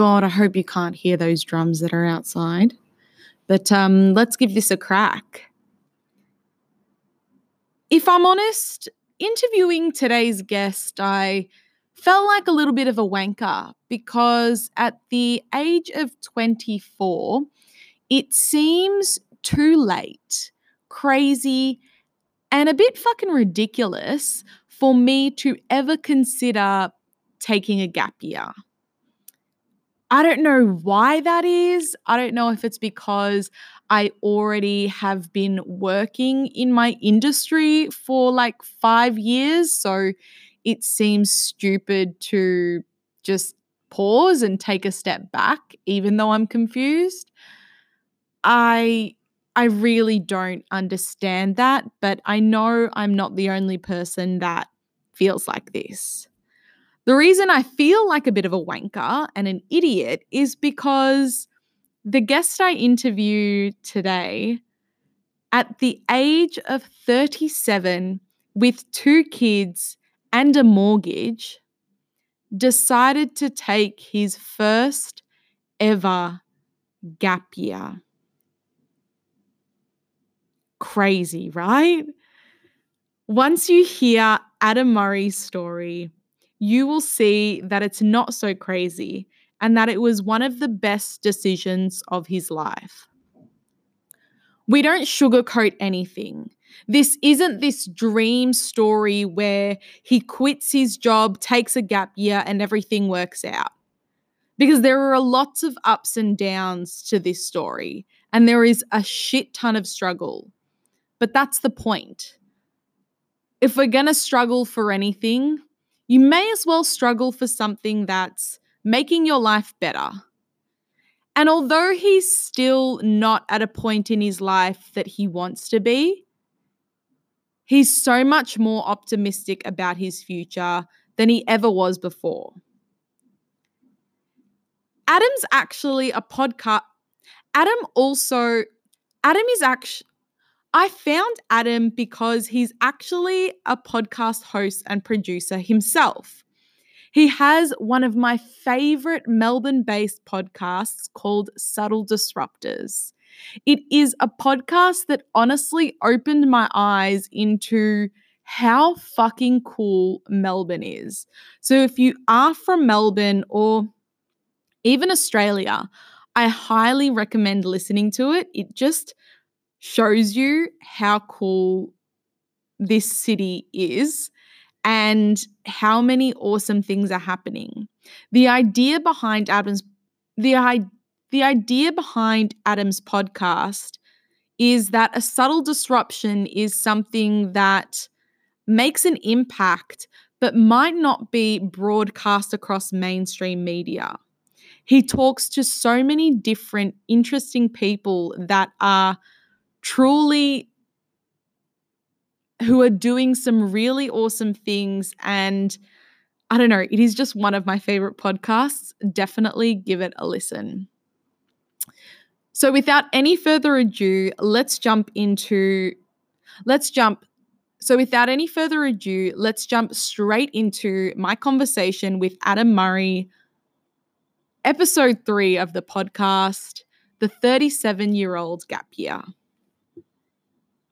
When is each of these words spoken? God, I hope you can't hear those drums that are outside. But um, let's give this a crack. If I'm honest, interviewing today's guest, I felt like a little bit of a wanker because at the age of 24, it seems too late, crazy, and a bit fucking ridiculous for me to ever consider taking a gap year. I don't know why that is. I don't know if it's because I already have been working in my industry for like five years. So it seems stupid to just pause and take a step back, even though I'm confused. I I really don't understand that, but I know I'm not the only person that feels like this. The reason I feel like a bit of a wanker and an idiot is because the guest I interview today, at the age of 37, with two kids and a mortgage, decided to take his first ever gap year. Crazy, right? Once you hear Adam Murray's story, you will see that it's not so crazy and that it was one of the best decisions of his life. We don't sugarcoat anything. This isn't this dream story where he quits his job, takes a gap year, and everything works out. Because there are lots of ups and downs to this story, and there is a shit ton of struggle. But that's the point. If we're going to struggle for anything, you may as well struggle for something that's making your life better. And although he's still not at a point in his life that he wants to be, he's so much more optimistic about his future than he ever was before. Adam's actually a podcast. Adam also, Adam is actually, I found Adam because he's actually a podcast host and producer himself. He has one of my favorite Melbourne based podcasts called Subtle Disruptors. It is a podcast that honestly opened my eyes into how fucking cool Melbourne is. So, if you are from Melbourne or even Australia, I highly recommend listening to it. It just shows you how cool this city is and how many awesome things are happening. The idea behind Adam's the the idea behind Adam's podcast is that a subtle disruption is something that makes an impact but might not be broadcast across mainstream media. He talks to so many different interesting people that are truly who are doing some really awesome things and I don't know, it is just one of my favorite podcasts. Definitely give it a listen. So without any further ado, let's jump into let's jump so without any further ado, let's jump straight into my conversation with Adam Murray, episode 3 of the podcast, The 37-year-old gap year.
God, 0.00 0.24
I 0.24 0.30
hope 0.30 0.56
you 0.56 0.64
can't 0.64 0.96
hear 0.96 1.18
those 1.18 1.44
drums 1.44 1.80
that 1.80 1.92
are 1.92 2.06
outside. 2.06 2.72
But 3.46 3.70
um, 3.70 4.14
let's 4.14 4.34
give 4.34 4.54
this 4.54 4.70
a 4.70 4.78
crack. 4.78 5.42
If 7.90 8.08
I'm 8.08 8.24
honest, 8.24 8.88
interviewing 9.18 9.92
today's 9.92 10.40
guest, 10.40 11.00
I 11.00 11.48
felt 11.92 12.26
like 12.28 12.48
a 12.48 12.50
little 12.50 12.72
bit 12.72 12.88
of 12.88 12.96
a 12.96 13.06
wanker 13.06 13.74
because 13.90 14.70
at 14.78 14.98
the 15.10 15.42
age 15.54 15.90
of 15.94 16.18
24, 16.22 17.42
it 18.08 18.32
seems 18.32 19.18
too 19.42 19.76
late, 19.76 20.50
crazy, 20.88 21.78
and 22.50 22.70
a 22.70 22.74
bit 22.74 22.96
fucking 22.96 23.28
ridiculous 23.28 24.44
for 24.66 24.94
me 24.94 25.30
to 25.32 25.58
ever 25.68 25.98
consider 25.98 26.90
taking 27.38 27.82
a 27.82 27.86
gap 27.86 28.14
year. 28.20 28.54
I 30.10 30.22
don't 30.22 30.42
know 30.42 30.66
why 30.66 31.20
that 31.20 31.44
is. 31.44 31.96
I 32.06 32.16
don't 32.16 32.34
know 32.34 32.50
if 32.50 32.64
it's 32.64 32.78
because 32.78 33.50
I 33.90 34.10
already 34.22 34.88
have 34.88 35.32
been 35.32 35.60
working 35.66 36.46
in 36.48 36.72
my 36.72 36.96
industry 37.00 37.88
for 37.90 38.32
like 38.32 38.62
five 38.62 39.18
years. 39.18 39.72
So 39.72 40.12
it 40.64 40.82
seems 40.82 41.30
stupid 41.30 42.20
to 42.22 42.82
just 43.22 43.54
pause 43.90 44.42
and 44.42 44.58
take 44.58 44.84
a 44.84 44.92
step 44.92 45.30
back, 45.30 45.60
even 45.86 46.16
though 46.16 46.32
I'm 46.32 46.46
confused. 46.46 47.30
I 48.44 49.14
I 49.56 49.64
really 49.64 50.20
don't 50.20 50.64
understand 50.70 51.56
that, 51.56 51.84
but 52.00 52.20
I 52.24 52.40
know 52.40 52.88
I'm 52.92 53.14
not 53.14 53.36
the 53.36 53.50
only 53.50 53.78
person 53.78 54.38
that 54.38 54.68
feels 55.12 55.48
like 55.48 55.72
this. 55.72 56.28
The 57.10 57.16
reason 57.16 57.50
I 57.50 57.64
feel 57.64 58.06
like 58.06 58.28
a 58.28 58.32
bit 58.32 58.44
of 58.44 58.52
a 58.52 58.64
wanker 58.64 59.26
and 59.34 59.48
an 59.48 59.62
idiot 59.68 60.22
is 60.30 60.54
because 60.54 61.48
the 62.04 62.20
guest 62.20 62.60
I 62.60 62.70
interview 62.70 63.72
today, 63.82 64.60
at 65.50 65.80
the 65.80 66.00
age 66.08 66.56
of 66.66 66.84
37, 66.84 68.20
with 68.54 68.88
two 68.92 69.24
kids 69.24 69.96
and 70.32 70.56
a 70.56 70.62
mortgage, 70.62 71.58
decided 72.56 73.34
to 73.38 73.50
take 73.50 73.98
his 73.98 74.36
first 74.36 75.24
ever 75.80 76.40
gap 77.18 77.56
year. 77.56 78.00
Crazy, 80.78 81.50
right? 81.50 82.04
Once 83.26 83.68
you 83.68 83.84
hear 83.84 84.38
Adam 84.60 84.94
Murray's 84.94 85.36
story, 85.36 86.12
you 86.60 86.86
will 86.86 87.00
see 87.00 87.62
that 87.62 87.82
it's 87.82 88.02
not 88.02 88.34
so 88.34 88.54
crazy 88.54 89.26
and 89.60 89.76
that 89.76 89.88
it 89.88 90.00
was 90.00 90.22
one 90.22 90.42
of 90.42 90.60
the 90.60 90.68
best 90.68 91.22
decisions 91.22 92.02
of 92.08 92.26
his 92.26 92.50
life. 92.50 93.08
We 94.68 94.82
don't 94.82 95.02
sugarcoat 95.02 95.74
anything. 95.80 96.50
This 96.86 97.18
isn't 97.22 97.60
this 97.60 97.86
dream 97.86 98.52
story 98.52 99.24
where 99.24 99.78
he 100.04 100.20
quits 100.20 100.70
his 100.70 100.96
job, 100.96 101.40
takes 101.40 101.74
a 101.76 101.82
gap 101.82 102.12
year, 102.14 102.44
and 102.46 102.62
everything 102.62 103.08
works 103.08 103.44
out. 103.44 103.72
Because 104.58 104.82
there 104.82 105.00
are 105.00 105.18
lots 105.18 105.62
of 105.62 105.76
ups 105.84 106.16
and 106.16 106.36
downs 106.36 107.02
to 107.04 107.18
this 107.18 107.44
story, 107.44 108.06
and 108.32 108.46
there 108.46 108.64
is 108.64 108.84
a 108.92 109.02
shit 109.02 109.54
ton 109.54 109.74
of 109.74 109.86
struggle. 109.86 110.52
But 111.18 111.32
that's 111.32 111.60
the 111.60 111.70
point. 111.70 112.36
If 113.60 113.76
we're 113.76 113.86
going 113.86 114.06
to 114.06 114.14
struggle 114.14 114.64
for 114.64 114.92
anything, 114.92 115.58
you 116.10 116.18
may 116.18 116.50
as 116.50 116.66
well 116.66 116.82
struggle 116.82 117.30
for 117.30 117.46
something 117.46 118.04
that's 118.04 118.58
making 118.82 119.24
your 119.24 119.38
life 119.38 119.74
better. 119.78 120.10
And 121.36 121.48
although 121.48 121.94
he's 121.94 122.36
still 122.36 122.98
not 123.04 123.44
at 123.48 123.62
a 123.62 123.68
point 123.68 124.10
in 124.10 124.20
his 124.20 124.40
life 124.40 124.90
that 124.94 125.06
he 125.06 125.28
wants 125.28 125.68
to 125.68 125.78
be, 125.78 126.24
he's 127.64 128.02
so 128.02 128.24
much 128.24 128.58
more 128.58 128.84
optimistic 128.88 129.62
about 129.64 129.98
his 129.98 130.20
future 130.20 130.84
than 131.16 131.28
he 131.28 131.46
ever 131.46 131.70
was 131.70 131.96
before. 131.96 132.54
Adam's 135.06 135.44
actually 135.52 136.10
a 136.10 136.22
podcast. 136.22 136.82
Adam 137.54 137.86
also, 137.94 138.64
Adam 139.22 139.46
is 139.52 139.62
actually, 139.62 140.08
I 140.72 140.88
found 140.88 141.36
Adam 141.50 141.90
because 141.90 142.46
he's 142.46 142.72
actually 142.80 143.52
a 143.66 143.76
podcast 143.76 144.44
host 144.44 144.84
and 144.86 145.04
producer 145.04 145.58
himself. 145.58 146.44
He 147.12 147.26
has 147.26 147.74
one 147.78 148.04
of 148.04 148.14
my 148.14 148.36
favorite 148.36 149.24
Melbourne 149.26 149.82
based 149.82 150.24
podcasts 150.24 151.12
called 151.12 151.50
Subtle 151.56 152.06
Disruptors. 152.06 153.12
It 153.66 153.80
is 153.90 154.14
a 154.20 154.28
podcast 154.28 155.06
that 155.08 155.24
honestly 155.34 155.96
opened 156.04 156.48
my 156.48 156.68
eyes 156.72 157.28
into 157.32 158.08
how 158.44 158.94
fucking 158.94 159.62
cool 159.62 160.22
Melbourne 160.28 160.82
is. 160.84 161.26
So, 161.60 161.74
if 161.82 161.98
you 161.98 162.16
are 162.28 162.54
from 162.54 162.86
Melbourne 162.86 163.44
or 163.48 163.88
even 164.84 165.10
Australia, 165.10 165.88
I 166.36 166.48
highly 166.48 167.10
recommend 167.10 167.64
listening 167.64 168.12
to 168.12 168.32
it. 168.32 168.48
It 168.54 168.72
just 168.74 169.14
shows 169.80 170.36
you 170.36 170.68
how 170.82 171.18
cool 171.18 171.92
this 172.78 173.10
city 173.10 173.66
is 173.72 174.30
and 174.84 175.42
how 175.66 176.00
many 176.00 176.32
awesome 176.34 176.82
things 176.82 177.10
are 177.10 177.18
happening. 177.18 177.88
The 178.32 178.48
idea 178.48 179.00
behind 179.00 179.50
Adam's 179.50 179.82
the 180.36 180.54
the 181.30 181.42
idea 181.42 181.92
behind 181.92 182.54
Adam's 182.64 183.00
podcast 183.00 183.98
is 184.58 184.90
that 184.90 185.16
a 185.16 185.20
subtle 185.20 185.62
disruption 185.62 186.46
is 186.46 186.78
something 186.78 187.52
that 187.52 188.08
makes 188.66 189.04
an 189.04 189.16
impact 189.22 190.06
but 190.40 190.56
might 190.56 190.94
not 190.94 191.30
be 191.30 191.58
broadcast 191.58 192.54
across 192.54 192.92
mainstream 192.92 193.62
media. 193.64 194.16
He 194.84 195.02
talks 195.02 195.48
to 195.50 195.62
so 195.62 196.02
many 196.02 196.34
different 196.34 196.94
interesting 197.08 197.68
people 197.68 198.34
that 198.38 198.70
are 198.80 199.18
truly 199.82 200.68
who 202.62 202.82
are 202.82 202.90
doing 202.90 203.34
some 203.34 203.70
really 203.72 204.10
awesome 204.10 204.54
things 204.54 205.14
and 205.20 205.76
I 206.50 206.58
don't 206.58 206.68
know, 206.68 206.80
it 206.90 206.98
is 206.98 207.14
just 207.14 207.36
one 207.36 207.54
of 207.54 207.64
my 207.64 207.78
favorite 207.78 208.18
podcasts. 208.18 208.92
Definitely 209.12 209.76
give 209.76 210.00
it 210.00 210.12
a 210.16 210.26
listen. 210.26 210.88
So 212.52 212.72
without 212.72 213.04
any 213.12 213.36
further 213.36 213.76
ado, 213.76 214.32
let's 214.38 214.78
jump 214.78 215.10
into 215.14 215.92
let's 216.66 216.90
jump 216.90 217.24
so 217.82 217.96
without 217.96 218.28
any 218.28 218.46
further 218.46 218.84
ado, 218.84 219.32
let's 219.36 219.64
jump 219.64 219.94
straight 219.94 220.50
into 220.52 221.14
my 221.16 221.34
conversation 221.34 222.18
with 222.18 222.36
Adam 222.44 222.74
Murray, 222.74 223.30
episode 224.66 225.24
3 225.24 225.56
of 225.56 225.72
the 225.72 225.80
podcast, 225.80 226.82
The 227.20 227.30
37-year-old 227.30 228.68
gap 228.68 228.86
year. 228.92 229.22